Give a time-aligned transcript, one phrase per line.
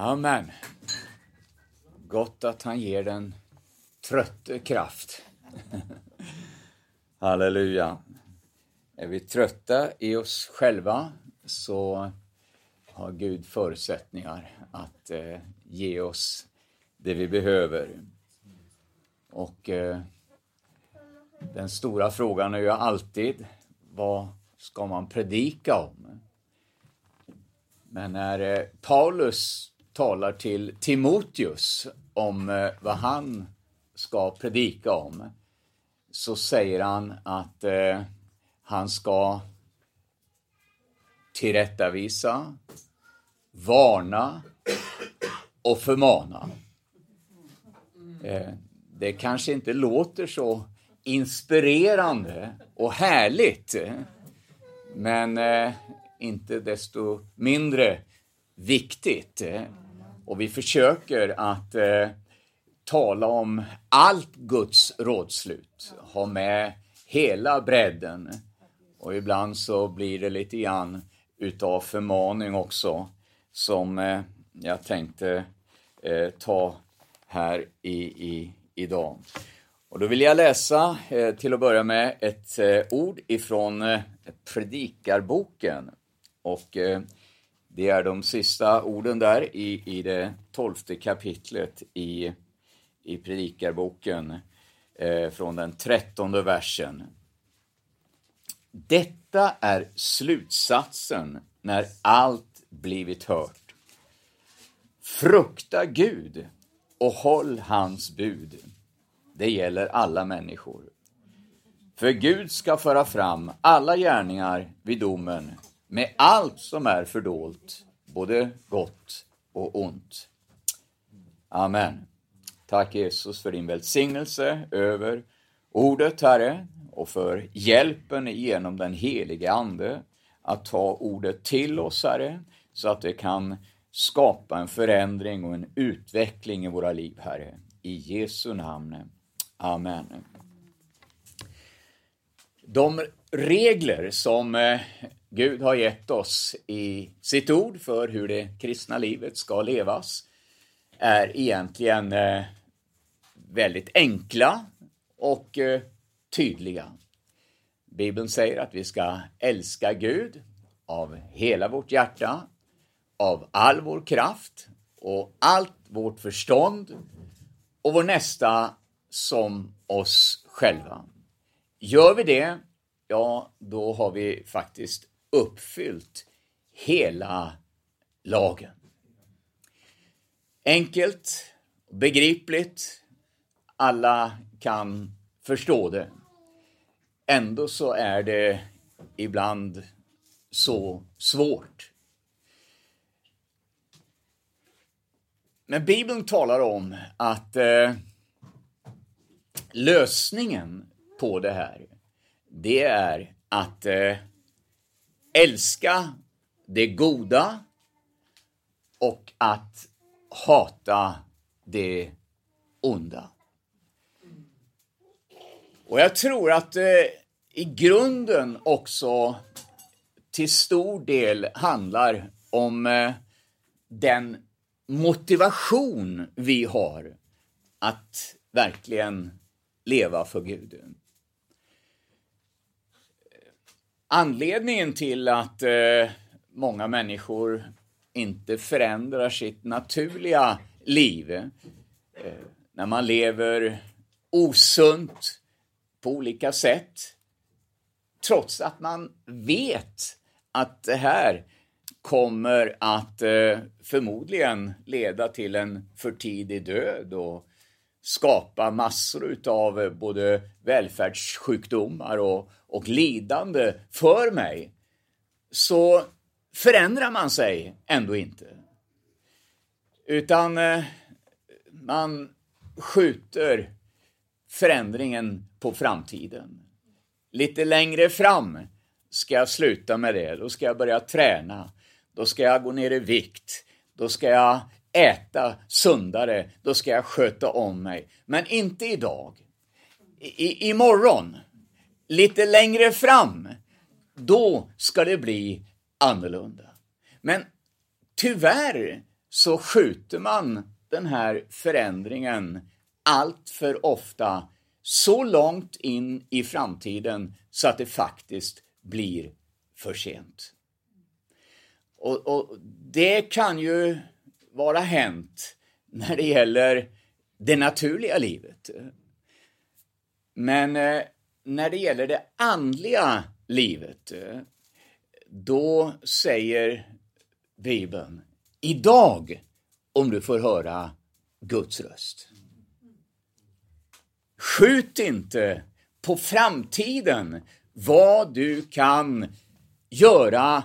[0.00, 0.52] Amen.
[2.08, 3.34] Gott att han ger den
[4.08, 5.22] trötte kraft.
[7.18, 7.98] Halleluja.
[8.96, 11.12] Är vi trötta i oss själva
[11.44, 12.10] så
[12.86, 16.46] har Gud förutsättningar att eh, ge oss
[16.96, 18.00] det vi behöver.
[19.30, 20.00] Och eh,
[21.54, 23.46] den stora frågan är ju alltid,
[23.94, 24.28] vad
[24.58, 26.20] ska man predika om?
[27.82, 33.46] Men när eh, Paulus talar till Timoteus om eh, vad han
[33.94, 35.30] ska predika om,
[36.10, 38.02] så säger han att eh,
[38.62, 39.40] han ska
[41.34, 42.54] tillrättavisa,
[43.50, 44.42] varna
[45.62, 46.50] och förmana.
[48.24, 48.48] Eh,
[48.98, 50.64] det kanske inte låter så
[51.04, 53.74] inspirerande och härligt,
[54.94, 55.72] men eh,
[56.18, 58.00] inte desto mindre
[58.54, 59.42] viktigt.
[60.28, 62.08] Och vi försöker att eh,
[62.84, 66.72] tala om allt Guds rådslut, ha med
[67.06, 68.30] hela bredden.
[68.98, 71.02] Och ibland så blir det lite grann
[71.38, 73.08] utav förmaning också,
[73.52, 74.20] som eh,
[74.52, 75.44] jag tänkte
[76.02, 76.76] eh, ta
[77.26, 79.18] här i, i, idag.
[79.88, 84.00] Och då vill jag läsa eh, till att börja med ett eh, ord ifrån eh,
[84.54, 85.90] Predikarboken.
[86.42, 87.00] Och eh,
[87.78, 92.32] det är de sista orden där i, i det tolfte kapitlet i,
[93.04, 94.38] i Predikarboken
[94.94, 97.02] eh, från den trettonde versen.
[98.70, 103.74] Detta är slutsatsen när allt blivit hört.
[105.02, 106.46] Frukta Gud
[106.98, 108.58] och håll hans bud.
[109.34, 110.82] Det gäller alla människor.
[111.96, 115.50] För Gud ska föra fram alla gärningar vid domen
[115.88, 120.28] med allt som är fördolt, både gott och ont.
[121.48, 122.06] Amen.
[122.66, 125.24] Tack Jesus för din välsignelse över
[125.72, 130.02] ordet, Herre, och för hjälpen genom den helige Ande
[130.42, 133.56] att ta ordet till oss, Herre, så att det kan
[133.90, 137.58] skapa en förändring och en utveckling i våra liv, Herre.
[137.82, 138.96] I Jesu namn.
[139.56, 140.24] Amen.
[142.62, 143.00] De
[143.30, 144.80] regler som eh,
[145.30, 150.28] Gud har gett oss i sitt ord för hur det kristna livet ska levas
[150.98, 152.44] är egentligen eh,
[153.34, 154.66] väldigt enkla
[155.18, 155.80] och eh,
[156.36, 156.92] tydliga.
[157.84, 160.42] Bibeln säger att vi ska älska Gud
[160.86, 162.48] av hela vårt hjärta,
[163.16, 166.96] av all vår kraft och allt vårt förstånd
[167.82, 168.76] och vår nästa
[169.10, 171.04] som oss själva.
[171.78, 172.58] Gör vi det,
[173.06, 176.26] ja, då har vi faktiskt uppfyllt
[176.72, 177.52] hela
[178.22, 178.74] lagen.
[180.64, 181.54] Enkelt,
[181.90, 183.04] begripligt,
[183.76, 185.12] alla kan
[185.42, 186.10] förstå det.
[187.26, 188.60] Ändå så är det
[189.16, 189.82] ibland
[190.50, 191.92] så svårt.
[195.66, 197.92] Men Bibeln talar om att eh,
[199.72, 200.90] lösningen
[201.20, 201.86] på det här,
[202.48, 204.16] det är att eh,
[205.38, 206.14] älska
[206.66, 207.64] det goda
[208.98, 209.88] och att
[210.46, 211.14] hata
[211.64, 212.10] det
[212.80, 213.30] onda.
[215.86, 217.10] Och jag tror att det
[217.54, 219.36] i grunden också
[220.30, 223.12] till stor del handlar om eh,
[223.88, 224.36] den
[224.88, 227.16] motivation vi har
[227.78, 229.38] att verkligen
[229.84, 230.74] leva för Gud.
[234.10, 236.10] Anledningen till att eh,
[236.52, 237.72] många människor
[238.12, 242.32] inte förändrar sitt naturliga liv eh,
[242.72, 243.82] när man lever
[244.30, 245.40] osunt
[246.00, 247.00] på olika sätt
[248.28, 250.16] trots att man vet
[250.52, 251.44] att det här
[252.02, 257.46] kommer att eh, förmodligen leda till en för tidig död och
[258.02, 264.72] skapa massor utav eh, både välfärdssjukdomar och, och lidande för mig,
[265.50, 266.04] så
[266.54, 268.46] förändrar man sig ändå inte.
[270.06, 270.84] Utan eh,
[271.72, 272.34] man
[272.76, 273.70] skjuter
[274.50, 276.62] förändringen på framtiden.
[277.32, 278.58] Lite längre fram
[279.10, 281.72] ska jag sluta med det, då ska jag börja träna,
[282.14, 283.64] då ska jag gå ner i vikt,
[283.94, 284.60] då ska jag
[284.92, 288.08] äta sundare, då ska jag sköta om mig.
[288.26, 289.36] Men inte idag.
[290.20, 291.36] I, imorgon,
[292.08, 293.48] lite längre fram,
[294.14, 295.62] då ska det bli
[295.98, 296.70] annorlunda.
[297.20, 297.44] Men
[298.14, 302.70] tyvärr så skjuter man den här förändringen
[303.02, 304.48] allt för ofta
[304.82, 309.32] så långt in i framtiden så att det faktiskt blir
[309.76, 310.54] för sent.
[311.98, 312.58] Och, och
[312.92, 313.98] det kan ju
[314.52, 315.56] vara hänt
[315.86, 316.90] när det gäller
[317.38, 318.70] det naturliga livet.
[320.34, 321.02] Men eh,
[321.48, 324.40] när det gäller det andliga livet, eh,
[325.26, 326.92] då säger
[327.56, 328.22] Bibeln,
[328.60, 329.44] idag
[329.92, 330.90] om du får höra
[331.40, 332.28] Guds röst.
[334.38, 335.62] Skjut inte
[336.02, 337.42] på framtiden
[337.72, 339.26] vad du kan
[339.90, 340.62] göra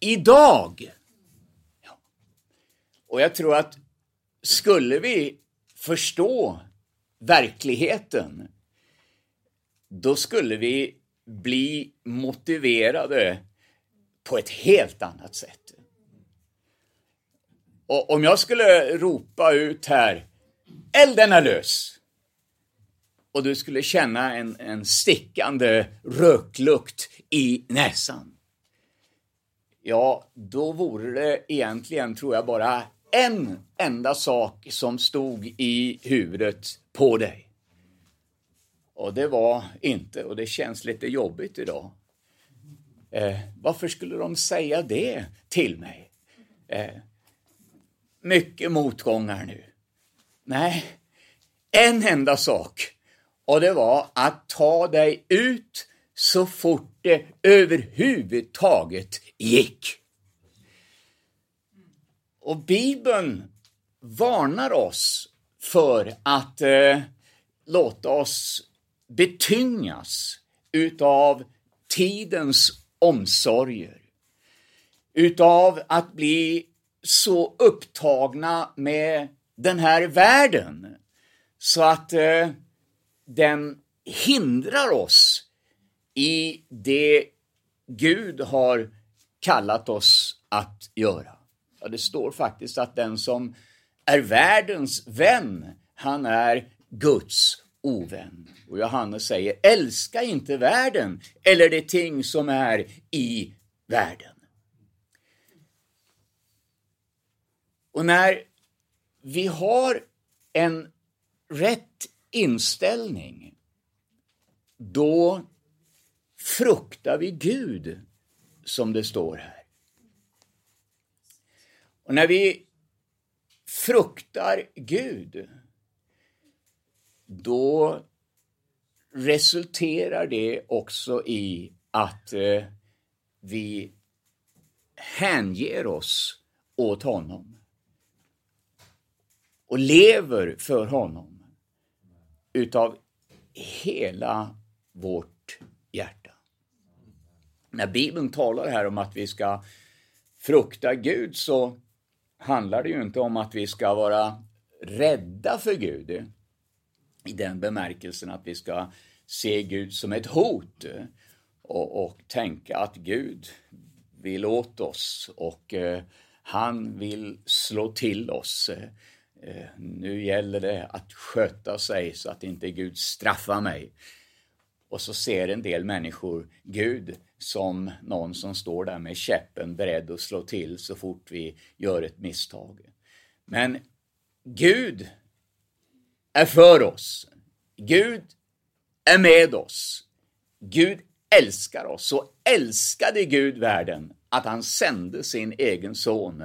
[0.00, 0.94] idag.
[3.06, 3.78] Och jag tror att
[4.42, 5.38] skulle vi
[5.74, 6.60] förstå
[7.18, 8.48] verkligheten,
[9.90, 10.96] då skulle vi
[11.26, 13.38] bli motiverade
[14.24, 15.74] på ett helt annat sätt.
[17.86, 20.26] Och om jag skulle ropa ut här,
[20.92, 21.96] elden är lös,
[23.32, 28.36] och du skulle känna en, en stickande röklukt i näsan.
[29.82, 32.82] Ja, då vore det egentligen, tror jag, bara
[33.12, 37.49] en enda sak som stod i huvudet på dig.
[39.00, 41.90] Och det var inte, och det känns lite jobbigt idag.
[43.10, 46.12] Eh, varför skulle de säga det till mig?
[46.68, 46.94] Eh,
[48.22, 49.64] mycket motgångar nu.
[50.44, 50.84] Nej,
[51.70, 52.96] en enda sak
[53.44, 59.86] och det var att ta dig ut så fort det överhuvudtaget gick.
[62.40, 63.52] Och Bibeln
[64.00, 65.28] varnar oss
[65.60, 67.00] för att eh,
[67.66, 68.69] låta oss
[69.10, 70.38] betyngas
[70.72, 71.44] utav
[71.88, 74.02] tidens omsorger,
[75.14, 76.66] utav att bli
[77.02, 80.96] så upptagna med den här världen
[81.58, 82.48] så att eh,
[83.26, 85.44] den hindrar oss
[86.14, 87.24] i det
[87.86, 88.90] Gud har
[89.40, 91.36] kallat oss att göra.
[91.80, 93.54] Ja, det står faktiskt att den som
[94.04, 98.48] är världens vän, han är Guds ovän.
[98.68, 103.54] Och Johannes säger, älska inte världen eller det ting som är i
[103.86, 104.36] världen.
[107.92, 108.44] Och när
[109.22, 110.04] vi har
[110.52, 110.92] en
[111.48, 113.54] rätt inställning,
[114.76, 115.46] då
[116.38, 118.00] fruktar vi Gud,
[118.64, 119.64] som det står här.
[122.02, 122.66] Och när vi
[123.66, 125.48] fruktar Gud,
[127.32, 128.00] då
[129.14, 132.64] resulterar det också i att eh,
[133.40, 133.92] vi
[134.94, 136.42] hänger oss
[136.76, 137.58] åt honom
[139.66, 141.54] och lever för honom
[142.52, 142.96] utav
[143.52, 144.56] hela
[144.92, 145.58] vårt
[145.92, 146.30] hjärta.
[147.70, 149.64] När Bibeln talar här om att vi ska
[150.38, 151.80] frukta Gud så
[152.38, 154.44] handlar det ju inte om att vi ska vara
[154.82, 156.32] rädda för Gud
[157.24, 158.92] i den bemärkelsen att vi ska
[159.26, 160.84] se Gud som ett hot
[161.62, 163.46] och, och tänka att Gud
[164.20, 166.02] vill åt oss och eh,
[166.42, 168.70] han vill slå till oss.
[169.42, 173.92] Eh, nu gäller det att sköta sig så att inte Gud straffar mig.
[174.88, 180.10] Och så ser en del människor Gud som någon som står där med käppen beredd
[180.10, 182.80] att slå till så fort vi gör ett misstag.
[183.44, 183.78] Men
[184.44, 185.08] Gud
[186.32, 187.26] är för oss.
[187.76, 188.22] Gud
[189.04, 190.04] är med oss.
[190.60, 191.00] Gud
[191.38, 192.06] älskar oss.
[192.06, 196.44] Så älskade Gud världen att han sände sin egen son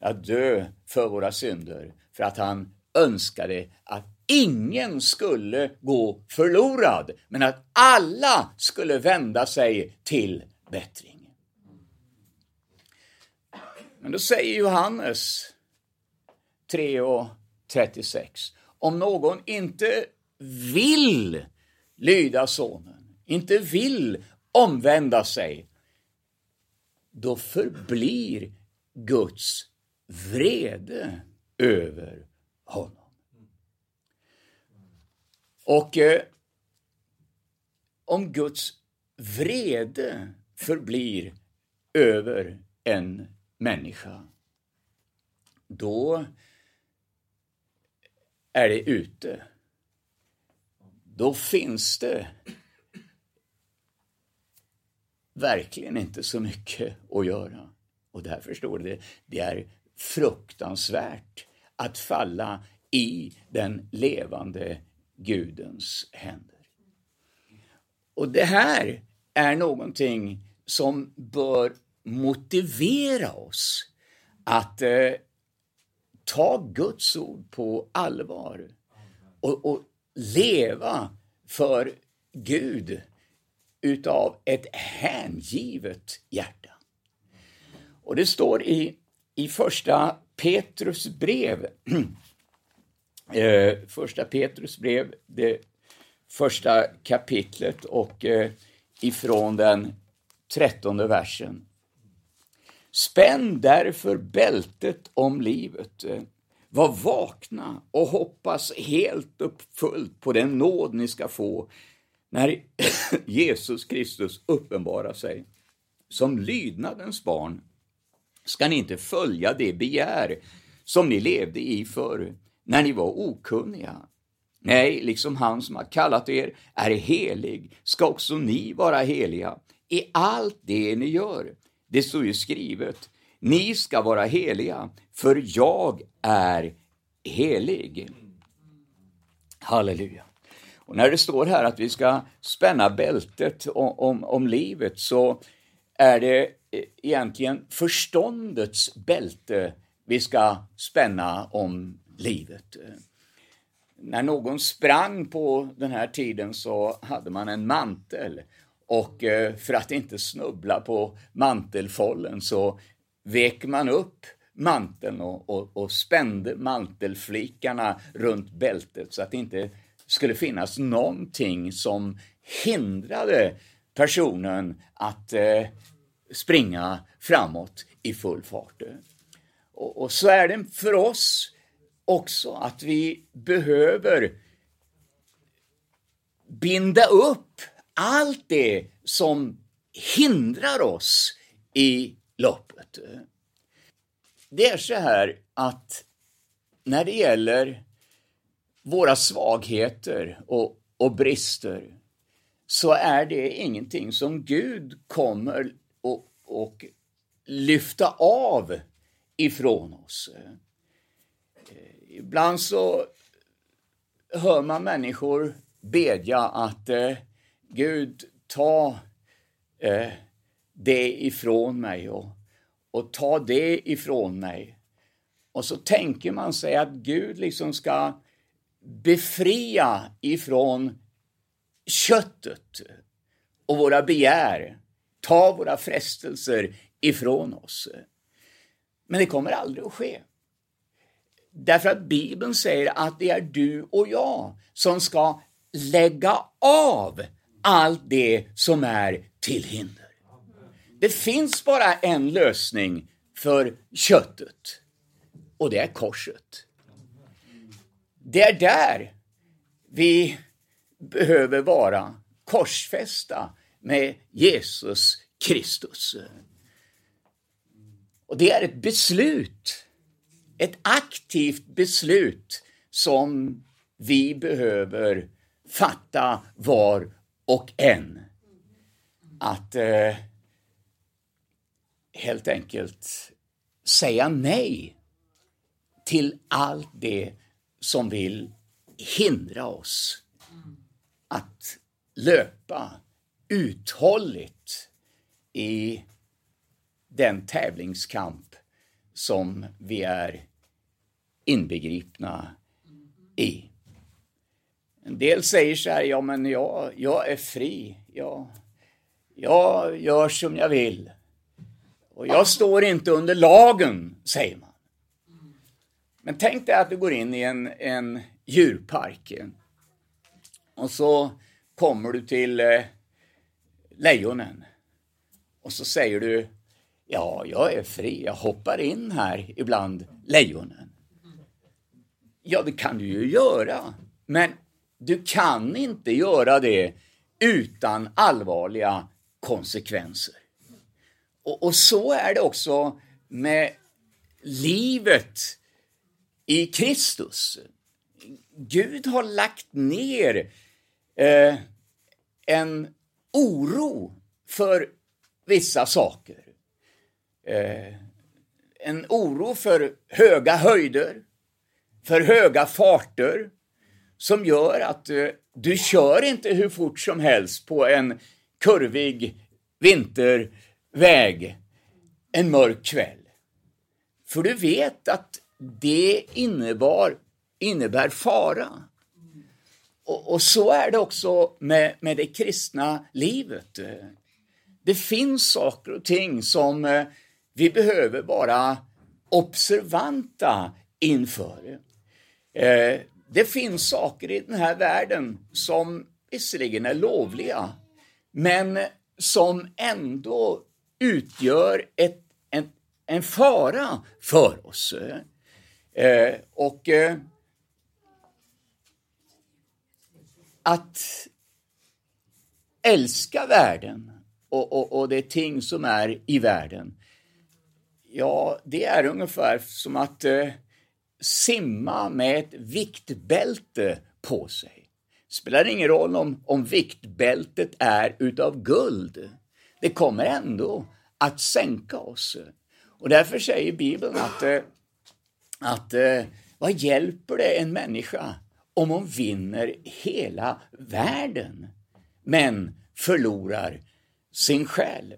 [0.00, 7.42] att dö för våra synder för att han önskade att ingen skulle gå förlorad, men
[7.42, 11.34] att alla skulle vända sig till bättring.
[14.00, 15.52] Men då säger Johannes
[16.70, 17.26] 3 och
[17.72, 18.40] 36.
[18.82, 20.06] Om någon inte
[20.74, 21.46] vill
[21.96, 25.68] lyda sonen, inte vill omvända sig,
[27.10, 28.52] då förblir
[28.94, 29.70] Guds
[30.06, 31.22] vrede
[31.58, 32.26] över
[32.64, 33.10] honom.
[35.64, 36.22] Och eh,
[38.04, 38.72] om Guds
[39.16, 41.34] vrede förblir
[41.94, 43.26] över en
[43.58, 44.28] människa,
[45.68, 46.26] då
[48.52, 49.42] är det ute.
[51.04, 52.26] Då finns det
[55.34, 57.70] verkligen inte så mycket att göra.
[58.10, 64.80] Och därför står det, det är fruktansvärt att falla i den levande
[65.16, 66.66] Gudens händer.
[68.14, 69.04] Och det här
[69.34, 73.92] är någonting som bör motivera oss
[74.44, 75.12] att eh,
[76.34, 78.68] ta Guds ord på allvar
[79.40, 79.82] och, och
[80.14, 81.10] leva
[81.48, 81.92] för
[82.32, 83.00] Gud
[83.80, 86.70] utav ett hängivet hjärta.
[88.04, 88.96] Och det står i,
[89.34, 91.66] i första Petrus brev,
[93.32, 95.60] eh, första Petrus brev, det
[96.30, 98.50] första kapitlet och eh,
[99.00, 99.94] ifrån den
[100.54, 101.66] trettonde versen.
[102.92, 106.04] Spänn därför bältet om livet.
[106.68, 111.68] Var vakna och hoppas helt och fullt på den nåd ni ska få
[112.30, 112.62] när
[113.26, 115.44] Jesus Kristus uppenbarar sig.
[116.08, 117.60] Som lydnadens barn
[118.44, 120.38] ska ni inte följa det begär
[120.84, 123.96] som ni levde i förr, när ni var okunniga.
[124.60, 130.04] Nej, liksom han som har kallat er är helig, ska också ni vara heliga i
[130.12, 131.54] allt det ni gör.
[131.90, 136.74] Det står ju skrivet, ni ska vara heliga, för jag är
[137.24, 138.08] helig.
[139.58, 140.24] Halleluja.
[140.76, 145.42] Och när det står här att vi ska spänna bältet om, om, om livet så
[145.98, 146.48] är det
[147.02, 149.74] egentligen förståndets bälte
[150.06, 152.76] vi ska spänna om livet.
[153.96, 158.42] När någon sprang på den här tiden så hade man en mantel
[158.90, 162.80] och eh, för att inte snubbla på mantelfållen så
[163.24, 169.70] vek man upp manteln och, och, och spände mantelflikarna runt bältet så att det inte
[170.06, 172.18] skulle finnas någonting som
[172.64, 173.54] hindrade
[173.94, 175.66] personen att eh,
[176.32, 178.82] springa framåt i full fart.
[179.74, 181.54] Och, och, så är det för oss
[182.04, 184.32] också att vi behöver
[186.48, 187.60] binda upp
[187.94, 189.60] allt det som
[190.16, 191.36] hindrar oss
[191.74, 192.98] i loppet.
[194.48, 196.04] Det är så här att
[196.84, 197.84] när det gäller
[198.82, 201.94] våra svagheter och, och brister
[202.66, 206.84] så är det ingenting som Gud kommer och, och
[207.44, 208.80] lyfta av
[209.36, 210.30] ifrån oss.
[212.08, 213.06] Ibland så
[214.34, 217.16] hör man människor bedja att eh,
[217.72, 218.98] Gud, ta
[219.78, 220.08] eh,
[220.72, 222.26] det ifrån mig och,
[222.90, 224.78] och ta det ifrån mig.
[225.52, 228.20] Och så tänker man sig att Gud liksom ska
[228.80, 230.98] befria ifrån
[231.86, 232.80] köttet
[233.66, 234.78] och våra begär,
[235.20, 237.88] ta våra frestelser ifrån oss.
[239.06, 240.20] Men det kommer aldrig att ske.
[241.50, 247.20] Därför att Bibeln säger att det är du och jag som ska lägga av
[247.62, 250.06] allt det som är till hinder.
[251.00, 254.82] Det finns bara en lösning för köttet
[255.56, 256.66] och det är korset.
[258.24, 259.14] Det är där
[259.92, 260.38] vi
[260.98, 262.14] behöver vara
[262.44, 266.16] korsfästa med Jesus Kristus.
[268.26, 269.86] Och det är ett beslut,
[270.58, 273.62] ett aktivt beslut som
[273.98, 275.28] vi behöver
[275.70, 277.19] fatta var
[277.50, 278.18] och en.
[279.40, 280.16] Att eh,
[282.12, 283.32] helt enkelt
[283.84, 284.96] säga nej
[286.06, 287.34] till allt det
[287.80, 288.52] som vill
[289.18, 290.24] hindra oss
[291.28, 291.78] att
[292.14, 293.00] löpa
[293.48, 294.90] uthålligt
[295.52, 296.04] i
[297.08, 298.56] den tävlingskamp
[299.14, 300.46] som vi är
[301.44, 302.56] inbegripna
[303.36, 303.69] i.
[305.10, 307.96] En del säger så här, ja men jag, jag är fri.
[308.12, 308.48] Jag,
[309.34, 311.10] jag gör som jag vill.
[312.14, 314.72] Och jag står inte under lagen, säger man.
[316.22, 319.32] Men tänk dig att du går in i en, en djurpark.
[320.74, 321.30] Och så
[321.74, 322.80] kommer du till eh,
[323.90, 324.64] lejonen.
[325.62, 326.48] Och så säger du,
[327.06, 330.92] ja, jag är fri, jag hoppar in här ibland lejonen.
[332.42, 333.94] Ja, det kan du ju göra.
[334.26, 334.52] Men
[335.00, 336.94] du kan inte göra det
[337.38, 339.08] utan allvarliga
[339.40, 340.34] konsekvenser.
[341.42, 343.72] Och, och, så är det också med
[344.42, 345.38] livet
[346.46, 347.58] i Kristus.
[348.56, 350.52] Gud har lagt ner
[351.16, 351.54] eh,
[352.46, 352.94] en
[353.32, 354.14] oro
[354.48, 354.88] för
[355.46, 356.44] vissa saker.
[357.46, 357.94] Eh,
[358.80, 361.22] en oro för höga höjder,
[362.04, 363.50] för höga farter,
[364.20, 368.18] som gör att eh, du kör inte hur fort som helst på en
[368.58, 369.36] kurvig
[369.78, 371.58] vinterväg
[372.32, 373.18] en mörk kväll.
[374.28, 375.38] För du vet att
[375.80, 377.18] det innebar,
[377.58, 378.68] innebär fara.
[380.04, 383.78] Och, och, så är det också med, med det kristna livet.
[384.84, 387.04] Det finns saker och ting som eh,
[387.54, 388.76] vi behöver vara
[389.28, 391.78] observanta inför.
[392.54, 393.00] Eh,
[393.32, 397.72] det finns saker i den här världen som visserligen är lovliga,
[398.30, 398.78] men
[399.18, 400.64] som ändå
[400.98, 402.72] utgör ett, en,
[403.06, 404.94] en fara för oss.
[405.94, 407.16] Eh, och eh,
[410.62, 410.98] att
[412.82, 414.12] älska världen
[414.48, 416.96] och, och, och det ting som är i världen,
[418.08, 420.48] ja, det är ungefär som att eh,
[421.20, 424.90] simma med ett viktbälte på sig.
[425.28, 429.30] Spelar ingen roll om, om viktbältet är utav guld.
[429.80, 430.86] Det kommer ändå
[431.18, 432.36] att sänka oss.
[433.00, 434.62] Och därför säger Bibeln att, eh,
[435.58, 436.24] att eh,
[436.58, 438.34] vad hjälper det en människa
[438.74, 441.66] om hon vinner hela världen
[442.24, 443.80] men förlorar
[444.32, 445.14] sin själ?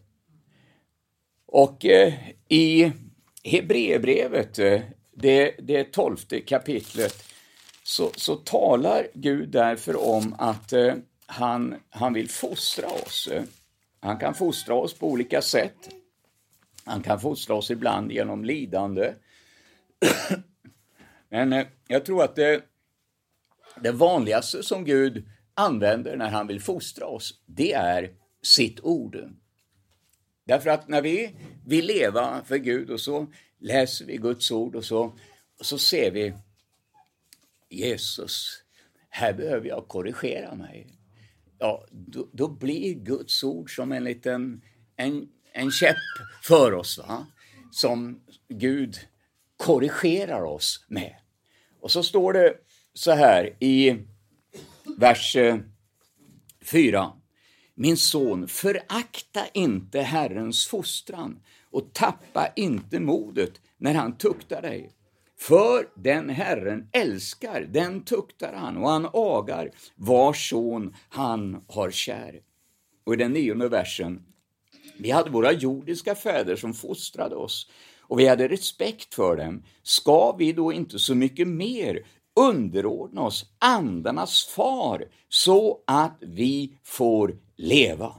[1.46, 2.14] Och eh,
[2.48, 2.92] i
[3.44, 4.58] Hebreerbrevet,
[5.12, 7.24] det, det tolfte kapitlet,
[7.82, 10.94] så, så talar Gud därför om att eh,
[11.26, 13.28] han, han vill fostra oss.
[14.00, 15.88] Han kan fostra oss på olika sätt.
[16.84, 19.14] Han kan fostra oss ibland genom lidande.
[21.28, 22.64] Men eh, jag tror att det,
[23.80, 28.10] det vanligaste som Gud använder när han vill fostra oss, det är
[28.42, 29.16] sitt ord.
[30.52, 31.34] Därför att när vi
[31.66, 33.26] vill leva för Gud och så
[33.58, 35.18] läser vi Guds ord och så,
[35.58, 36.34] och så ser vi
[37.68, 38.62] Jesus,
[39.08, 40.86] här behöver jag korrigera mig.
[41.58, 44.62] Ja, då, då blir Guds ord som en liten
[44.96, 45.96] en, en käpp
[46.42, 47.26] för oss, va?
[47.70, 48.96] som Gud
[49.56, 51.14] korrigerar oss med.
[51.80, 52.54] Och så står det
[52.94, 53.98] så här i
[54.98, 55.58] vers eh,
[56.64, 57.12] 4.
[57.82, 61.38] Min son, förakta inte Herrens fostran
[61.70, 64.90] och tappa inte modet när han tuktar dig.
[65.38, 72.40] För den Herren älskar, den tuktar han och han agar var son han har kär.
[73.04, 74.22] Och i den nionde versen
[74.98, 79.62] vi hade våra jordiska fäder som fostrade oss och vi hade respekt för dem.
[79.82, 82.06] Ska vi då inte så mycket mer
[82.40, 88.14] underordna oss andarnas far så att vi får leva?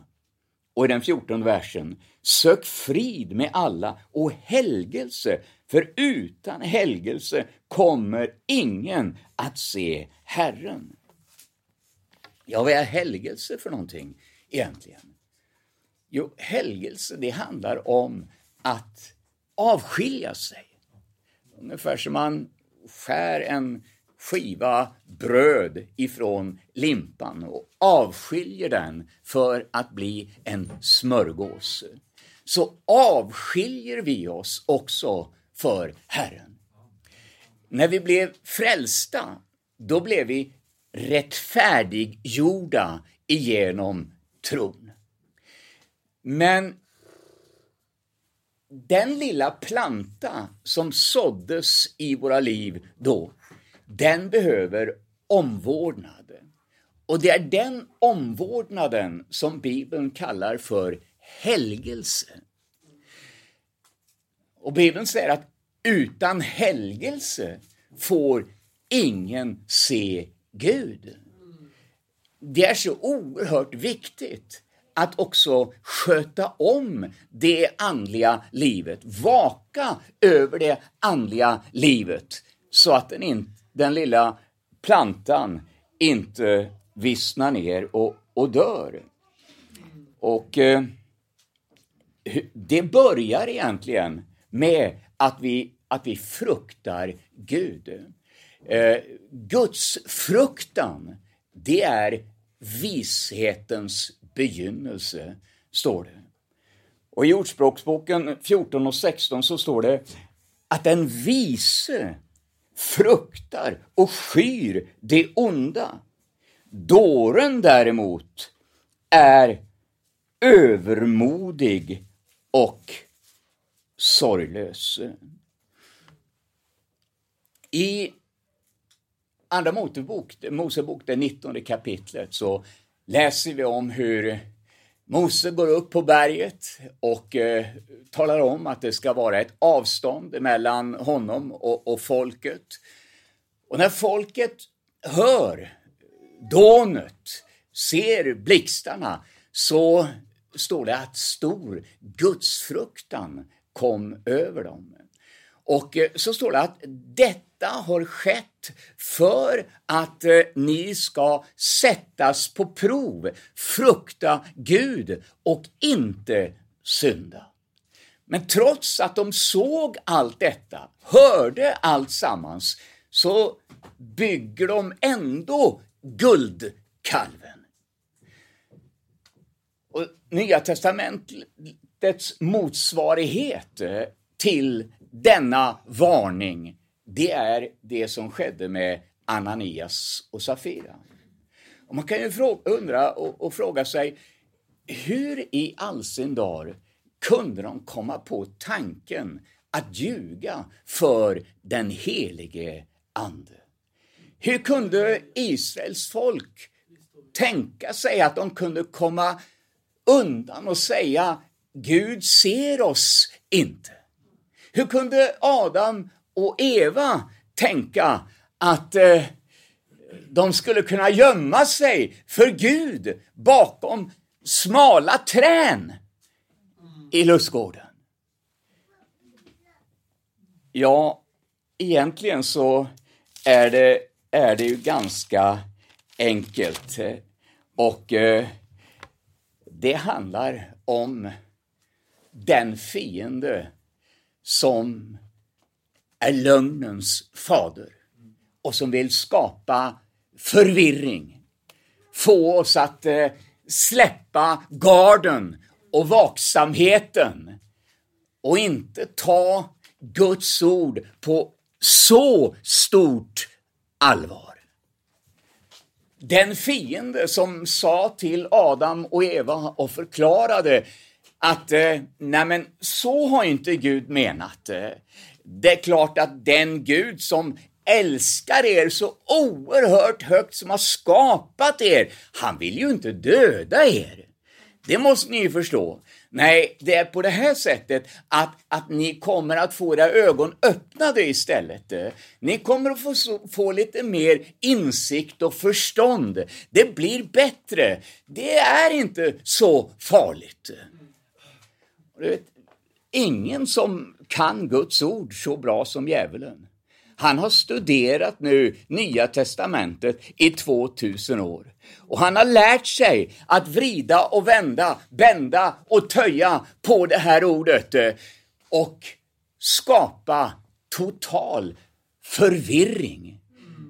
[0.73, 8.33] Och i den fjortonde versen, sök frid med alla och helgelse, för utan helgelse kommer
[8.45, 10.95] ingen att se Herren.
[12.45, 15.15] Ja, vad är helgelse för någonting egentligen?
[16.09, 19.13] Jo, helgelse det handlar om att
[19.55, 20.65] avskilja sig.
[21.61, 22.49] Ungefär som man
[22.87, 23.83] skär en
[24.23, 31.83] skiva bröd ifrån limpan och avskiljer den för att bli en smörgås.
[32.43, 36.59] Så avskiljer vi oss också för Herren.
[37.69, 39.41] När vi blev frälsta,
[39.77, 40.53] då blev vi
[40.93, 44.13] rättfärdiggjorda igenom
[44.49, 44.91] tron.
[46.21, 46.75] Men
[48.69, 53.33] den lilla planta som såddes i våra liv då,
[53.85, 54.93] den behöver
[55.27, 56.31] omvårdnad.
[57.05, 62.39] Och det är den omvårdnaden som Bibeln kallar för helgelse.
[64.59, 65.49] Och Bibeln säger att
[65.83, 67.59] utan helgelse
[67.97, 68.45] får
[68.89, 71.17] ingen se Gud.
[72.39, 80.77] Det är så oerhört viktigt att också sköta om det andliga livet, vaka över det
[80.99, 84.37] andliga livet så att den, inte den lilla
[84.81, 85.61] plantan
[85.99, 89.03] inte vissnar ner och, och dör.
[90.19, 90.83] Och eh,
[92.53, 98.13] det börjar egentligen med att vi, att vi fruktar Gud.
[98.65, 98.97] Eh,
[99.31, 101.15] Guds fruktan,
[101.53, 102.23] det är
[102.81, 105.35] vishetens begynnelse,
[105.71, 106.23] står det.
[107.09, 110.03] Och i Ordspråksboken 14 och 16 så står det
[110.67, 112.15] att den vise
[112.75, 115.99] fruktar och skyr det onda.
[116.69, 118.51] Dåren däremot
[119.09, 119.65] är
[120.41, 122.05] övermodig
[122.51, 122.91] och
[123.97, 124.99] sorglös.
[127.71, 128.13] I
[129.47, 132.65] Andra Mosebok, Mosebok, det 19 kapitlet, så
[133.05, 134.39] läser vi om hur
[135.13, 137.65] Mose går upp på berget och eh,
[138.11, 142.61] talar om att det ska vara ett avstånd mellan honom och, och folket.
[143.69, 144.55] Och när folket
[145.01, 145.77] hör
[146.51, 147.43] dånet,
[147.91, 150.07] ser blixtarna, så
[150.55, 154.95] står det att stor gudsfruktan kom över dem.
[155.65, 156.79] Och eh, så står det att
[157.15, 166.53] detta har skett för att eh, ni ska sättas på prov, frukta Gud och inte
[166.83, 167.45] synda.
[168.25, 172.77] Men trots att de såg allt detta, hörde allt sammans,
[173.09, 173.57] så
[173.97, 177.65] bygger de ändå guldkalven.
[179.93, 184.03] Och Nya testamentets motsvarighet eh,
[184.37, 190.95] till denna varning, det är det som skedde med Ananias och Safira.
[191.87, 194.17] Och man kan ju fråga, undra och, och, fråga sig,
[194.87, 196.77] hur i all sin dar
[197.21, 203.61] kunde de komma på tanken att ljuga för den helige Ande?
[204.39, 206.69] Hur kunde Israels folk
[207.33, 209.41] tänka sig att de kunde komma
[210.05, 211.41] undan och säga
[211.73, 214.02] Gud ser oss inte?
[214.75, 218.21] Hur kunde Adam och Eva tänka
[218.57, 219.23] att eh,
[220.29, 224.11] de skulle kunna gömma sig för Gud bakom
[224.45, 225.93] smala trän
[227.11, 227.85] i lustgården?
[230.71, 231.23] Ja,
[231.77, 232.87] egentligen så
[233.45, 233.99] är det,
[234.31, 235.59] är det ju ganska
[236.17, 236.99] enkelt.
[237.75, 238.47] Och eh,
[239.65, 241.31] det handlar om
[242.31, 243.71] den fiende
[244.43, 245.17] som
[246.19, 247.89] är lögnens fader
[248.61, 249.99] och som vill skapa
[250.37, 251.39] förvirring.
[252.13, 253.27] Få oss att eh,
[253.67, 255.57] släppa garden
[255.91, 257.59] och vaksamheten
[258.41, 263.47] och inte ta Guds ord på så stort
[263.97, 264.53] allvar.
[266.19, 270.85] Den fiende som sa till Adam och Eva och förklarade
[271.43, 274.69] att eh, nej men så har inte Gud menat.
[274.69, 274.89] Eh,
[275.43, 281.81] det är klart att den Gud som älskar er så oerhört högt, som har skapat
[281.81, 284.25] er, han vill ju inte döda er.
[284.87, 285.99] Det måste ni ju förstå.
[286.29, 290.55] Nej, det är på det här sättet att, att ni kommer att få era ögon
[290.61, 291.91] öppnade istället.
[291.91, 292.07] Eh,
[292.39, 293.13] ni kommer att få,
[293.51, 296.43] få lite mer insikt och förstånd.
[296.69, 298.01] Det blir bättre.
[298.25, 300.71] Det är inte så farligt.
[302.29, 302.47] Vet,
[303.11, 306.67] ingen som kan Guds ord så bra som djävulen.
[307.15, 311.73] Han har studerat nu Nya testamentet i 2000 år.
[311.99, 317.43] Och han har lärt sig att vrida och vända, bända och töja på det här
[317.43, 318.13] ordet eh,
[318.69, 318.99] och
[319.59, 320.53] skapa
[320.97, 321.77] total
[322.23, 323.39] förvirring.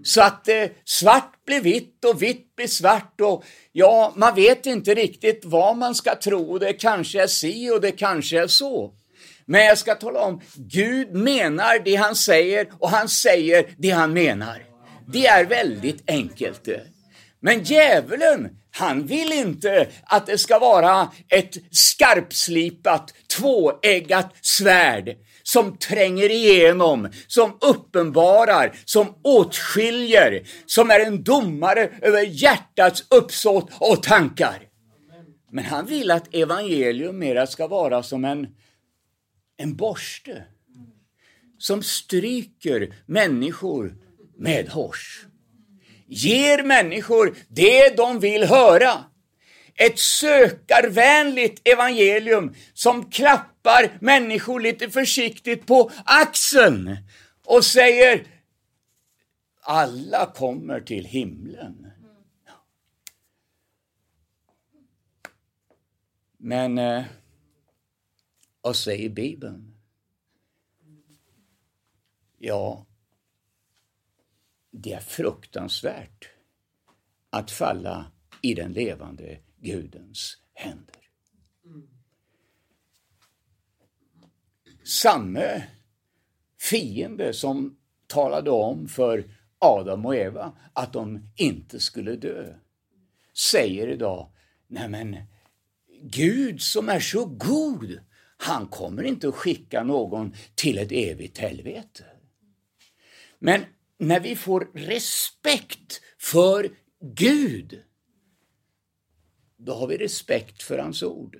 [0.03, 4.93] Så att eh, svart blir vitt och vitt blir svart och ja, man vet inte
[4.93, 6.57] riktigt vad man ska tro.
[6.57, 8.93] Det kanske är si och det kanske är så.
[9.45, 14.13] Men jag ska tala om, Gud menar det han säger och han säger det han
[14.13, 14.65] menar.
[15.07, 16.67] Det är väldigt enkelt.
[16.67, 16.75] Eh.
[17.39, 26.31] Men djävulen, han vill inte att det ska vara ett skarpslipat, tvåeggat svärd som tränger
[26.31, 34.69] igenom, som uppenbarar, som åtskiljer, som är en domare över hjärtats uppsåt och tankar.
[35.51, 38.47] Men han vill att evangelium mera ska vara som en,
[39.57, 40.43] en borste
[41.57, 43.95] som stryker människor
[44.37, 45.25] med hors.
[46.07, 48.91] Ger människor det de vill höra.
[49.75, 56.97] Ett sökarvänligt evangelium som klappar människor lite försiktigt på axeln
[57.45, 58.27] och säger
[59.61, 61.91] alla kommer till himlen.
[66.37, 67.03] Men eh,
[68.61, 69.75] vad säger Bibeln?
[72.37, 72.85] Ja,
[74.71, 76.29] det är fruktansvärt
[77.29, 80.95] att falla i den levande Gudens händer.
[84.83, 85.67] Samme
[86.59, 92.53] fiende som talade om för Adam och Eva att de inte skulle dö,
[93.33, 94.31] säger idag,
[94.67, 95.17] nej men
[96.01, 97.99] Gud som är så god,
[98.37, 102.05] han kommer inte att skicka någon till ett evigt helvete.
[103.39, 103.61] Men
[103.97, 107.83] när vi får respekt för Gud,
[109.65, 111.37] då har vi respekt för hans ord.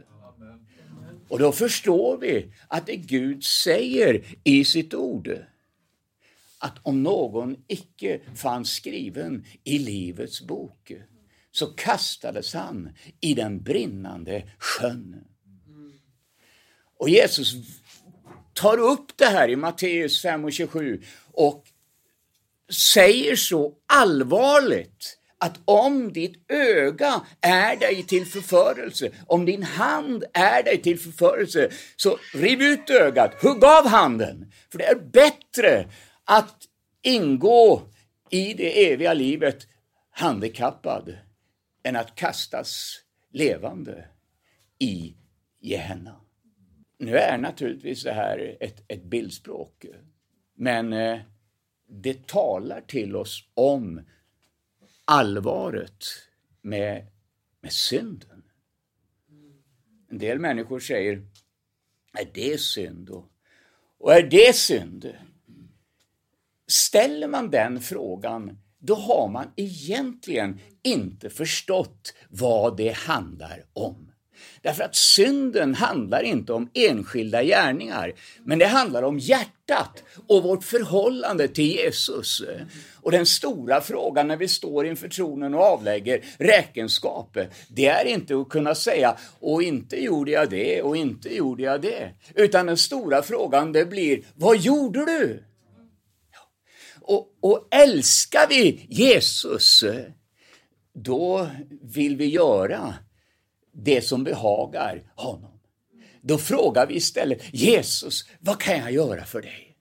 [1.30, 5.38] Och då förstår vi att det Gud säger i sitt ord,
[6.60, 10.92] att om någon icke fanns skriven i Livets bok,
[11.52, 12.90] så kastades han
[13.22, 15.24] i den brinnande sjön.
[16.98, 17.54] Och Jesus
[18.54, 21.66] tar upp det här i Matteus 5 och 27 och
[22.94, 30.64] säger så allvarligt att om ditt öga är dig till förförelse, om din hand är
[30.64, 34.52] dig till förförelse, så riv ut ögat, hugg av handen.
[34.72, 35.88] För det är bättre
[36.26, 36.58] att
[37.02, 37.82] ingå
[38.30, 39.68] i det eviga livet
[40.12, 41.18] handikappad
[41.84, 43.00] än att kastas
[43.32, 44.08] levande
[44.80, 45.16] i
[45.62, 46.16] Gehenna.
[47.00, 49.86] Nu är naturligtvis det här ett, ett bildspråk,
[50.56, 51.20] men eh,
[51.90, 54.02] det talar till oss om
[55.06, 56.06] allvaret
[56.62, 57.08] med,
[57.62, 58.44] med synden.
[60.10, 61.28] En del människor säger,
[62.14, 63.10] är det synd?
[63.10, 63.32] Och,
[63.98, 65.14] och är det synd?
[66.68, 74.13] Ställer man den frågan, då har man egentligen inte förstått vad det handlar om.
[74.62, 80.64] Därför att synden handlar inte om enskilda gärningar, men det handlar om hjärtat och vårt
[80.64, 82.42] förhållande till Jesus.
[83.02, 88.36] Och den stora frågan när vi står inför tronen och avlägger räkenskap, det är inte
[88.38, 92.12] att kunna säga och inte gjorde jag det och inte gjorde jag det.
[92.36, 95.44] Utan den stora frågan det blir, vad gjorde du?
[97.02, 99.84] Och, och älskar vi Jesus,
[100.94, 101.50] då
[101.82, 102.94] vill vi göra
[103.74, 105.60] det som behagar honom.
[106.22, 109.78] Då frågar vi istället Jesus, vad kan jag göra för dig?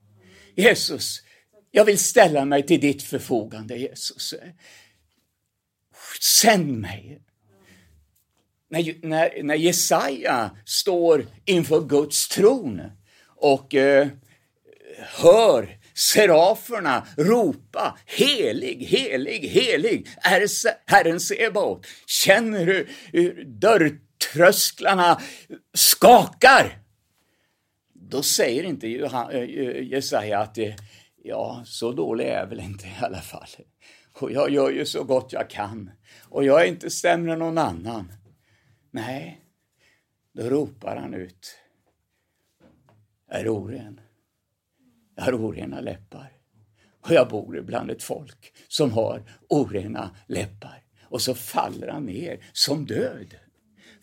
[0.54, 1.22] Jesus,
[1.70, 4.34] jag vill ställa mig till ditt förfogande, Jesus.
[6.20, 7.22] Sänd mig.
[8.68, 12.82] När, när, när Jesaja står inför Guds tron
[13.26, 14.08] och eh,
[14.98, 20.46] hör seraferna ropa helig, helig, helig är
[20.90, 21.86] Herren Sebaot.
[22.06, 25.20] Känner du hur dörrtrösklarna
[25.74, 26.78] skakar?
[27.94, 30.76] Då säger inte eh, eh, Jesaja att det,
[31.22, 33.48] ja, så dålig är jag väl inte i alla fall.
[34.12, 35.90] Och jag gör ju så gott jag kan.
[36.28, 38.12] Och jag är inte sämre än någon annan.
[38.90, 39.40] Nej,
[40.32, 41.58] då ropar han ut.
[43.28, 44.00] är oren.
[45.14, 46.32] Jag har orena läppar.
[47.00, 50.84] Och jag bor bland ett folk som har orena läppar.
[51.02, 53.34] Och så faller han ner som död.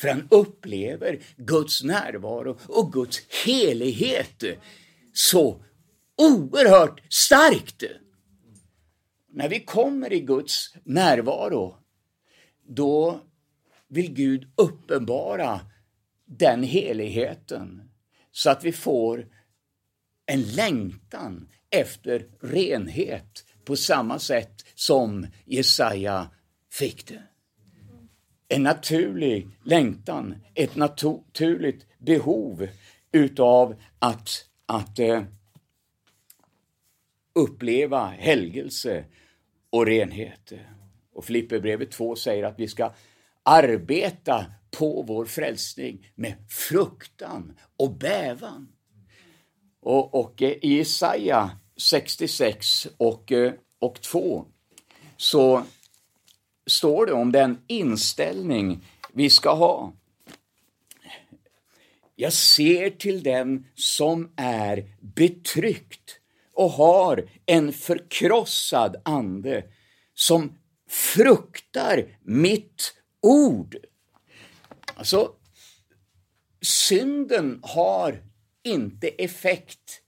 [0.01, 4.43] För han upplever Guds närvaro och Guds helighet
[5.13, 5.63] så
[6.17, 7.83] oerhört starkt.
[9.31, 11.77] När vi kommer i Guds närvaro,
[12.67, 13.21] då
[13.87, 15.59] vill Gud uppenbara
[16.25, 17.91] den heligheten
[18.31, 19.27] så att vi får
[20.29, 26.29] en längtan efter renhet på samma sätt som Jesaja
[26.71, 27.23] fick det.
[28.47, 32.67] En naturlig längtan, ett naturligt behov
[33.11, 34.29] utav att,
[34.65, 35.23] att eh,
[37.35, 39.05] uppleva helgelse
[39.69, 40.51] och renhet.
[41.13, 42.93] Och Filipperbrevet 2 säger att vi ska
[43.43, 48.67] arbeta på vår frälsning med fruktan och bävan.
[49.81, 54.45] Och, och eh, i Jesaja 66 och, eh, och 2
[55.17, 55.63] så
[56.67, 59.93] står det om den inställning vi ska ha.
[62.15, 66.19] Jag ser till den som är betryckt
[66.53, 69.63] och har en förkrossad ande
[70.13, 70.57] som
[70.89, 73.77] fruktar mitt ord.
[74.95, 75.31] Alltså,
[76.61, 78.23] synden har
[78.63, 80.01] inte effekt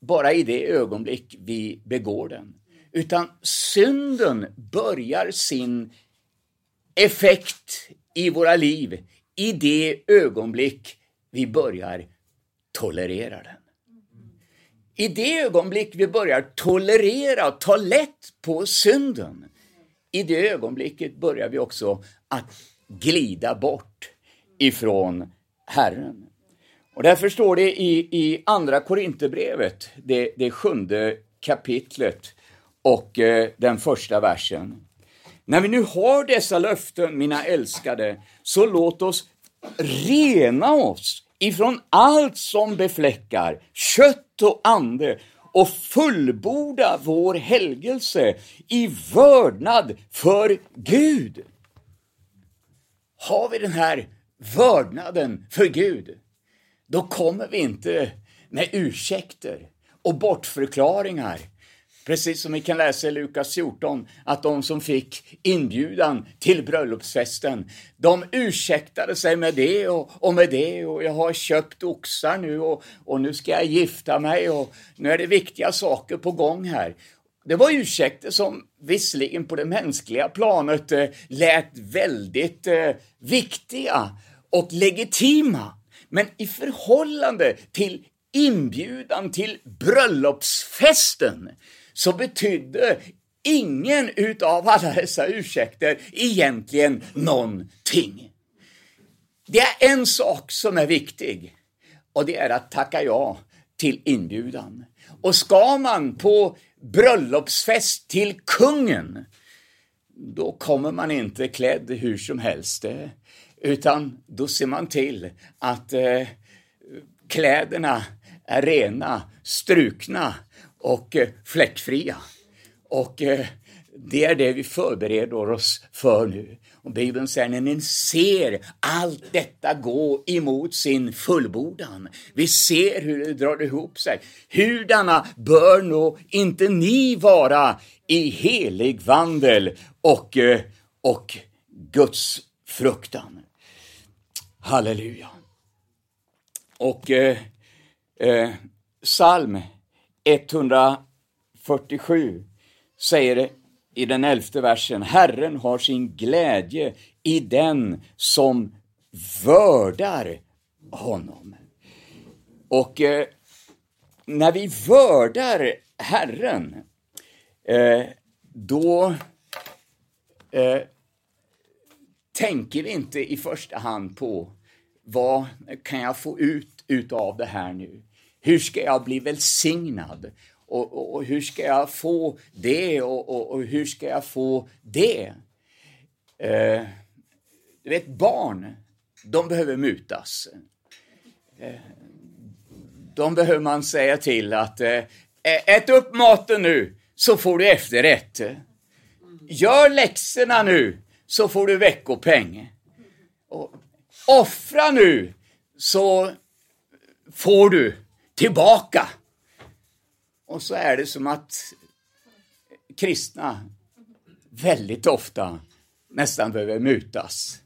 [0.00, 2.54] bara i det ögonblick vi begår den.
[2.92, 5.92] Utan synden börjar sin
[6.94, 9.04] effekt i våra liv
[9.36, 10.98] i det ögonblick
[11.30, 12.06] vi börjar
[12.72, 13.56] tolerera den.
[14.96, 19.44] I det ögonblick vi börjar tolerera och ta lätt på synden,
[20.12, 24.10] i det ögonblicket börjar vi också att glida bort
[24.58, 25.32] ifrån
[25.66, 26.26] Herren.
[26.94, 32.34] Och därför står det i, i Andra Korinthierbrevet, det, det sjunde kapitlet
[32.82, 34.86] och eh, den första versen.
[35.44, 39.28] När vi nu har dessa löften, mina älskade, så låt oss
[40.06, 45.18] rena oss ifrån allt som befläckar kött och ande
[45.52, 48.34] och fullborda vår helgelse
[48.68, 51.44] i vördnad för Gud.
[53.16, 54.08] Har vi den här
[54.56, 56.18] vördnaden för Gud,
[56.86, 58.10] då kommer vi inte
[58.50, 59.68] med ursäkter
[60.02, 61.40] och bortförklaringar
[62.06, 67.70] Precis som vi kan läsa i Lukas 14, att de som fick inbjudan till bröllopsfesten,
[67.96, 72.60] de ursäktade sig med det och, och med det och jag har köpt oxar nu
[72.60, 76.64] och, och nu ska jag gifta mig och nu är det viktiga saker på gång
[76.64, 76.94] här.
[77.44, 84.16] Det var ursäkter som visserligen på det mänskliga planet eh, lät väldigt eh, viktiga
[84.50, 85.74] och legitima,
[86.14, 91.50] men i förhållande till inbjudan till bröllopsfesten
[91.92, 92.98] så betydde
[93.42, 98.32] ingen utav alla dessa ursäkter egentligen någonting.
[99.46, 101.56] Det är en sak som är viktig
[102.12, 103.38] och det är att tacka ja
[103.76, 104.84] till inbjudan.
[105.22, 109.24] Och ska man på bröllopsfest till kungen,
[110.16, 112.84] då kommer man inte klädd hur som helst,
[113.64, 116.28] utan då ser man till att eh,
[117.28, 118.04] kläderna
[118.46, 120.34] är rena, strukna
[120.78, 122.16] och eh, fläckfria.
[122.88, 123.46] Och eh,
[123.96, 126.56] det är det vi förbereder oss för nu.
[126.74, 132.08] Och Bibeln säger när ni ser allt detta gå emot sin fullbordan.
[132.34, 134.20] Vi ser hur det drar ihop sig.
[134.50, 140.60] Hurdana bör nog inte ni vara i helig vandel och, eh,
[141.00, 141.38] och
[141.92, 143.40] Guds fruktan.
[144.64, 145.28] Halleluja.
[146.78, 147.38] Och eh,
[148.20, 148.50] eh,
[149.02, 149.60] psalm
[150.24, 152.44] 147
[153.00, 153.50] säger det
[153.94, 158.76] i den elfte versen, Herren har sin glädje i den som
[159.44, 160.40] vördar
[160.90, 161.56] honom.
[162.68, 163.26] Och eh,
[164.26, 166.76] när vi vördar Herren,
[167.68, 168.02] eh,
[168.42, 169.14] då
[170.50, 170.80] eh,
[172.34, 174.52] tänker vi inte i första hand på
[175.04, 175.44] vad
[175.82, 178.02] kan jag få ut utav det här nu?
[178.40, 180.30] Hur ska jag bli välsignad?
[180.66, 185.32] Och, och, och hur ska jag få det och, och hur ska jag få det?
[186.38, 186.82] Eh,
[187.84, 188.76] du vet, barn,
[189.24, 190.48] de behöver mutas.
[191.58, 191.80] Eh,
[193.14, 195.04] de behöver man säga till att eh,
[195.42, 198.40] ät upp maten nu så får du efterrätt.
[199.48, 202.72] Gör läxorna nu så får du veckopeng.
[203.48, 203.72] Och
[204.26, 205.34] offra nu
[205.78, 206.32] så
[207.32, 207.96] får du
[208.34, 209.08] tillbaka.
[210.46, 211.74] Och så är det som att
[212.96, 213.70] kristna
[214.50, 215.60] väldigt ofta
[216.10, 217.60] nästan behöver mutas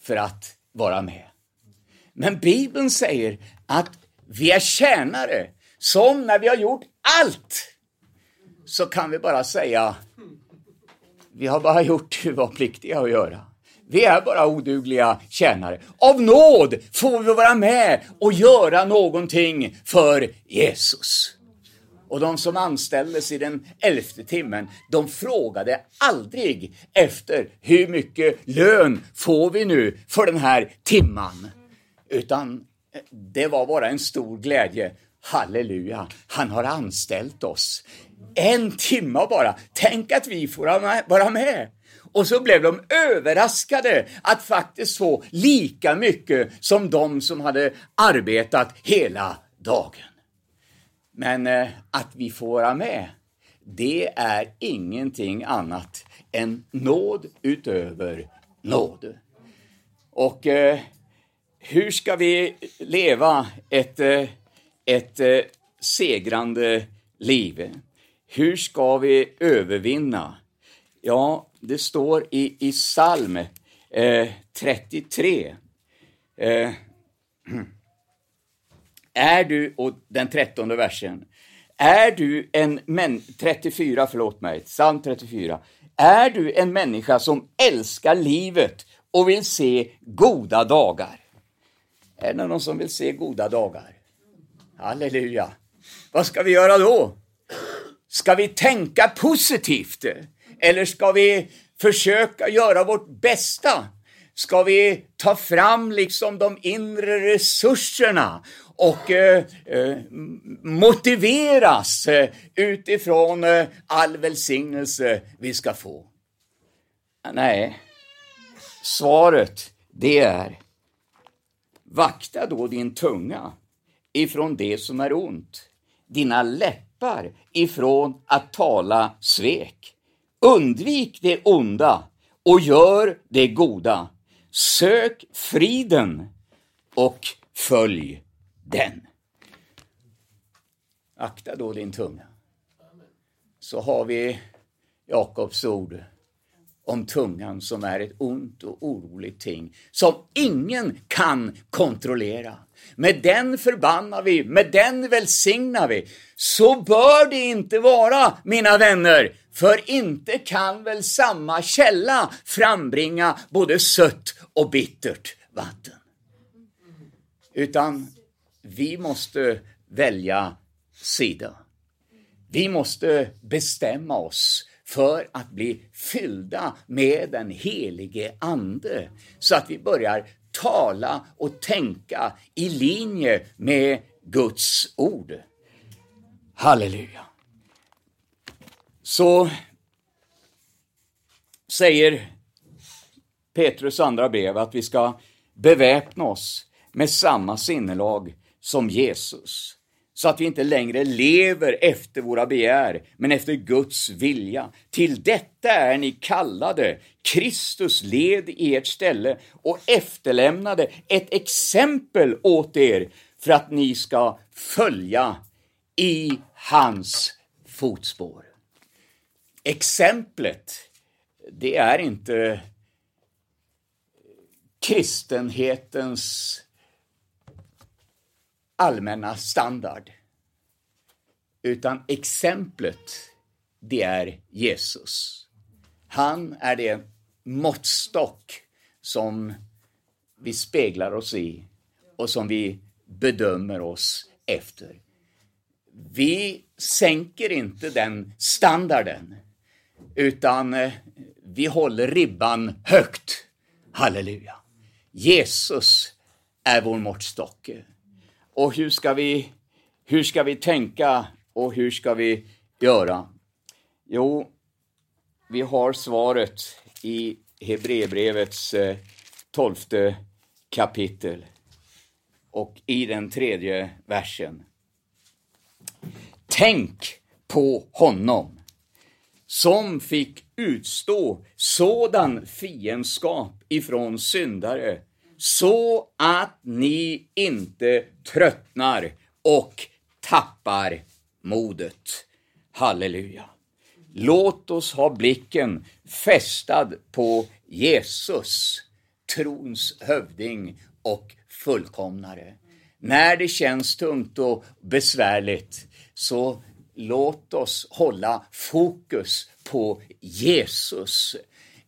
[0.00, 1.26] för att vara med.
[2.12, 3.90] Men Bibeln säger att
[4.26, 6.82] vi är tjänare som när vi har gjort
[7.20, 7.76] allt
[8.64, 9.96] så kan vi bara säga
[11.40, 13.40] vi har bara gjort det vi var pliktiga att göra.
[13.88, 15.80] Vi är bara odugliga tjänare.
[15.98, 21.36] Av nåd får vi vara med och göra någonting för Jesus.
[22.08, 29.00] Och de som anställdes i den elfte timmen, de frågade aldrig efter hur mycket lön
[29.14, 31.50] får vi nu för den här timman?
[32.10, 33.00] Utan eh,
[33.32, 34.92] det var bara en stor glädje.
[35.22, 37.84] Halleluja, han har anställt oss.
[38.34, 39.54] En timma bara.
[39.72, 40.64] Tänk att vi får
[41.08, 41.70] vara med.
[42.12, 48.74] Och så blev de överraskade att faktiskt få lika mycket som de som hade arbetat
[48.82, 49.94] hela dagen.
[51.12, 53.08] Men eh, att vi får vara med,
[53.64, 58.28] det är ingenting annat än nåd utöver
[58.62, 59.14] nåd.
[60.10, 60.78] Och eh,
[61.58, 64.28] hur ska vi leva ett, eh,
[64.86, 65.38] ett eh,
[65.80, 66.86] segrande
[67.18, 67.70] liv?
[68.32, 70.36] Hur ska vi övervinna?
[71.00, 73.36] Ja, det står i, i psalm
[73.90, 75.56] eh, 33.
[76.36, 76.70] Eh,
[79.14, 81.24] är du, och den trettonde versen,
[81.76, 85.60] är du en män, 34, förlåt mig, psalm 34.
[85.96, 91.20] Är du en människa som älskar livet och vill se goda dagar?
[92.16, 93.96] Är det någon som vill se goda dagar?
[94.78, 95.52] Halleluja!
[96.12, 97.19] Vad ska vi göra då?
[98.12, 100.04] Ska vi tänka positivt?
[100.58, 101.50] Eller ska vi
[101.80, 103.88] försöka göra vårt bästa?
[104.34, 108.44] Ska vi ta fram liksom de inre resurserna
[108.76, 109.98] och eh, eh,
[110.62, 116.06] motiveras eh, utifrån eh, all välsignelse vi ska få?
[117.32, 117.78] Nej,
[118.82, 120.58] svaret det är
[121.84, 123.52] Vakta då din tunga
[124.12, 125.62] ifrån det som är ont,
[126.08, 126.89] dina läppar
[127.52, 129.96] ifrån att tala svek.
[130.40, 132.08] Undvik det onda
[132.42, 134.08] och gör det goda.
[134.50, 136.28] Sök friden
[136.94, 137.26] och
[137.56, 138.22] följ
[138.64, 139.06] den.
[141.16, 142.26] Akta då din tunga.
[143.60, 144.40] Så har vi
[145.06, 146.04] Jakobs ord
[146.90, 152.58] om tungan som är ett ont och oroligt ting som ingen kan kontrollera.
[152.96, 156.08] Med den förbannar vi, med den välsignar vi.
[156.36, 163.78] Så bör det inte vara, mina vänner, för inte kan väl samma källa frambringa både
[163.78, 165.94] sött och bittert vatten.
[167.54, 168.06] Utan
[168.62, 169.60] vi måste
[169.90, 170.56] välja
[170.94, 171.54] sida.
[172.50, 179.78] Vi måste bestämma oss för att bli fyllda med den helige Ande så att vi
[179.78, 185.32] börjar tala och tänka i linje med Guds ord.
[186.54, 187.26] Halleluja.
[189.02, 189.50] Så
[191.72, 192.32] säger
[193.54, 195.20] Petrus andra brev att vi ska
[195.54, 199.79] beväpna oss med samma sinnelag som Jesus
[200.20, 204.72] så att vi inte längre lever efter våra begär, men efter Guds vilja.
[204.90, 206.98] Till detta är ni kallade.
[207.22, 214.38] Kristus led i ert ställe och efterlämnade ett exempel åt er för att ni ska
[214.54, 215.36] följa
[215.96, 217.34] i hans
[217.66, 218.44] fotspår.
[219.64, 220.72] Exemplet,
[221.52, 222.60] det är inte
[224.86, 226.60] kristenhetens
[228.80, 230.10] allmänna standard.
[231.62, 233.30] Utan exemplet,
[233.80, 235.46] det är Jesus.
[236.08, 237.00] Han är det
[237.44, 238.62] måttstock
[239.00, 239.54] som
[240.40, 241.64] vi speglar oss i
[242.16, 245.00] och som vi bedömer oss efter.
[246.10, 249.36] Vi sänker inte den standarden,
[250.14, 250.92] utan eh,
[251.44, 253.46] vi håller ribban högt.
[253.92, 254.56] Halleluja!
[255.10, 256.14] Jesus
[256.64, 257.70] är vår måttstock.
[258.60, 259.52] Och hur ska vi,
[260.04, 262.46] hur ska vi tänka och hur ska vi
[262.80, 263.28] göra?
[264.08, 264.50] Jo,
[265.48, 266.60] vi har svaret
[267.02, 268.96] i Hebreerbrevets eh,
[269.50, 270.16] tolfte
[270.68, 271.44] kapitel
[272.50, 274.62] och i den tredje versen.
[276.46, 278.60] Tänk på honom
[279.46, 285.00] som fick utstå sådan fiendskap ifrån syndare
[285.40, 289.12] så att ni inte tröttnar
[289.42, 289.86] och
[290.20, 291.04] tappar
[291.42, 292.26] modet.
[292.72, 293.44] Halleluja.
[294.14, 298.82] Låt oss ha blicken fästad på Jesus,
[299.34, 302.54] trons hövding och fullkomnare.
[302.98, 306.62] När det känns tungt och besvärligt, så
[306.94, 311.36] låt oss hålla fokus på Jesus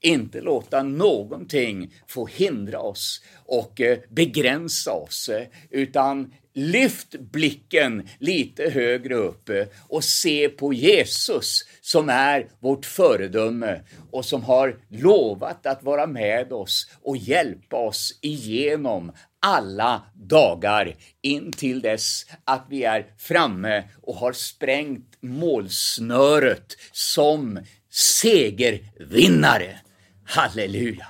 [0.02, 8.70] inte låta någonting få hindra oss och eh, begränsa oss, eh, utan lyft blicken lite
[8.70, 13.80] högre upp eh, och se på Jesus som är vårt föredöme
[14.10, 21.52] och som har lovat att vara med oss och hjälpa oss igenom alla dagar in
[21.52, 29.81] till dess att vi är framme och har sprängt målsnöret som segervinnare.
[30.24, 31.06] Halleluja!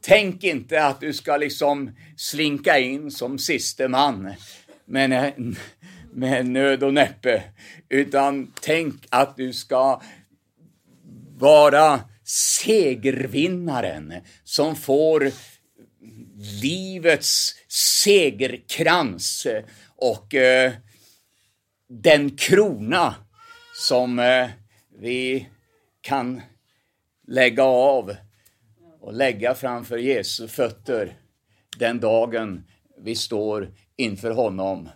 [0.00, 4.34] Tänk inte att du ska liksom slinka in som siste man
[4.84, 5.34] med,
[6.12, 7.42] med nöd och näppe,
[7.88, 10.02] utan tänk att du ska
[11.38, 14.14] vara segervinnaren
[14.44, 15.30] som får
[16.62, 19.46] livets segerkrans
[19.96, 20.72] och eh,
[21.88, 23.14] den krona
[23.74, 24.48] som eh,
[24.98, 25.48] vi
[26.00, 26.42] kan
[27.30, 28.16] lägga av
[29.00, 31.16] och lägga framför Jesu fötter
[31.78, 32.64] den dagen
[32.98, 34.88] vi står inför honom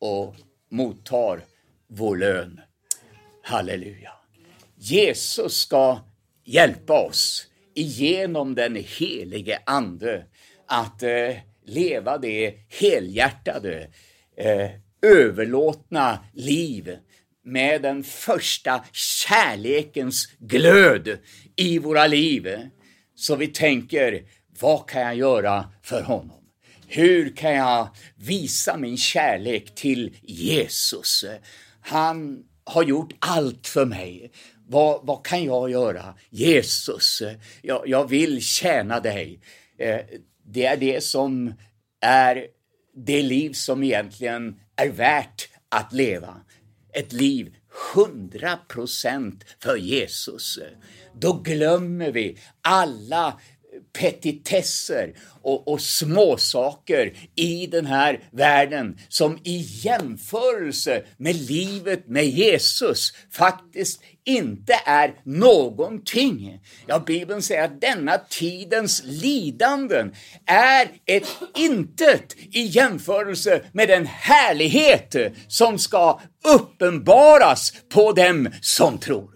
[0.00, 0.34] och
[0.70, 1.40] mottar
[1.88, 2.60] vår lön.
[3.42, 4.12] Halleluja.
[4.76, 5.98] Jesus ska
[6.44, 10.24] hjälpa oss igenom den helige Ande
[10.66, 13.88] att eh, leva det helhjärtade,
[14.36, 14.70] eh,
[15.02, 16.98] överlåtna liv
[17.46, 21.18] med den första kärlekens glöd
[21.56, 22.68] i våra liv.
[23.14, 24.22] Så vi tänker,
[24.60, 26.42] vad kan jag göra för honom?
[26.88, 31.24] Hur kan jag visa min kärlek till Jesus?
[31.80, 34.30] Han har gjort allt för mig.
[34.68, 36.14] Vad, vad kan jag göra?
[36.30, 37.22] Jesus,
[37.62, 39.40] jag, jag vill tjäna dig.
[39.78, 40.00] Eh,
[40.44, 41.54] det är det som
[42.00, 42.46] är
[42.96, 46.40] det liv som egentligen är värt att leva.
[46.96, 47.54] Ett liv
[47.94, 50.58] 100 procent för Jesus.
[51.14, 53.40] Då glömmer vi alla
[53.98, 63.12] petitesser och, och småsaker i den här världen som i jämförelse med livet med Jesus
[63.32, 66.60] faktiskt inte är någonting.
[66.86, 70.14] Ja, Bibeln säger att denna tidens lidanden
[70.46, 71.28] är ett
[71.58, 75.16] intet i jämförelse med den härlighet
[75.48, 76.20] som ska
[76.54, 79.35] uppenbaras på dem som tror.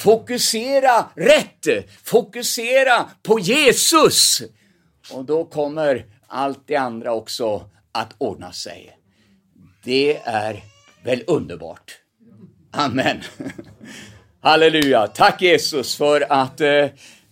[0.00, 1.66] Fokusera rätt,
[2.04, 4.42] fokusera på Jesus.
[5.12, 8.96] Och då kommer allt det andra också att ordna sig.
[9.84, 10.62] Det är
[11.04, 11.98] väl underbart.
[12.70, 13.20] Amen.
[14.40, 15.06] Halleluja.
[15.06, 16.86] Tack Jesus för att eh,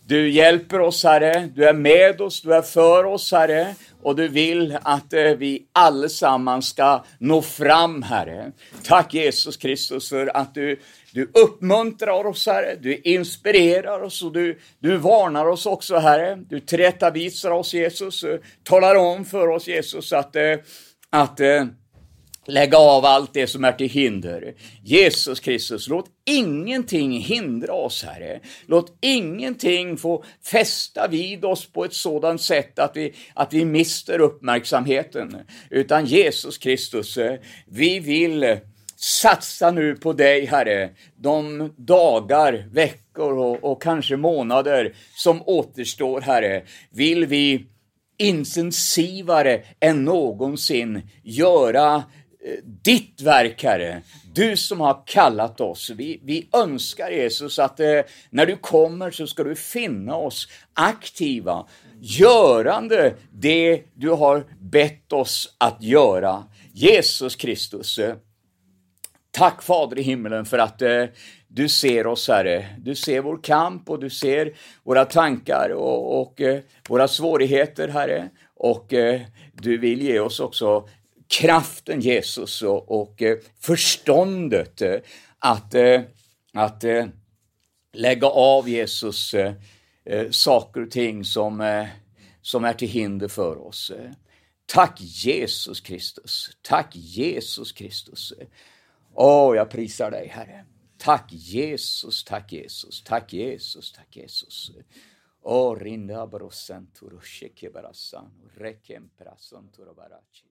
[0.07, 1.51] du hjälper oss Herre.
[1.55, 3.75] Du är med oss, du är för oss Herre.
[4.03, 8.53] Och du vill att eh, vi allesammans ska nå fram Herre.
[8.83, 10.81] Tack Jesus Kristus för att du
[11.19, 16.37] du uppmuntrar oss, Herre, du inspirerar oss och du, du varnar oss också, Herre.
[16.37, 18.25] Du tillrättavisar oss, Jesus,
[18.65, 20.57] talar om för oss, Jesus, att, eh,
[21.11, 21.65] att eh,
[22.47, 24.55] lägga av allt det som är till hinder.
[24.83, 28.41] Jesus Kristus, låt ingenting hindra oss, Herre.
[28.67, 34.19] Låt ingenting få fästa vid oss på ett sådant sätt att vi, att vi mister
[34.19, 35.37] uppmärksamheten.
[35.71, 38.59] Utan Jesus Kristus, eh, vi vill
[39.01, 46.63] Satsa nu på dig, Herre, de dagar, veckor och, och, kanske månader som återstår, Herre,
[46.91, 47.67] vill vi
[48.17, 54.03] intensivare än någonsin göra eh, ditt verk, Herre.
[54.35, 55.91] Du som har kallat oss.
[55.91, 61.67] Vi, vi önskar Jesus att eh, när du kommer så ska du finna oss aktiva,
[62.01, 66.45] görande det du har bett oss att göra.
[66.73, 68.15] Jesus Kristus, eh,
[69.31, 71.05] Tack Fader i himmelen för att eh,
[71.49, 72.67] du ser oss Herre.
[72.79, 74.53] Du ser vår kamp och du ser
[74.83, 78.29] våra tankar och, och eh, våra svårigheter Herre.
[78.55, 79.21] Och eh,
[79.53, 80.89] du vill ge oss också
[81.29, 84.97] kraften Jesus och, och eh, förståndet eh,
[85.39, 86.01] att, eh,
[86.53, 87.07] att eh,
[87.93, 89.53] lägga av Jesus eh,
[90.05, 91.87] eh, saker och ting som,
[92.43, 93.93] som är till hinder för oss.
[94.67, 96.51] Tack Jesus Kristus.
[96.63, 98.33] Tack Jesus Kristus.
[99.21, 100.65] Åh, oh, jag prisar dig, Herre.
[100.99, 104.71] Tack Jesus, tack Jesus, tack Jesus, tack Jesus.
[105.41, 110.49] Åh, rinda brosentur, shekebarasan, rekemprasantur barachi.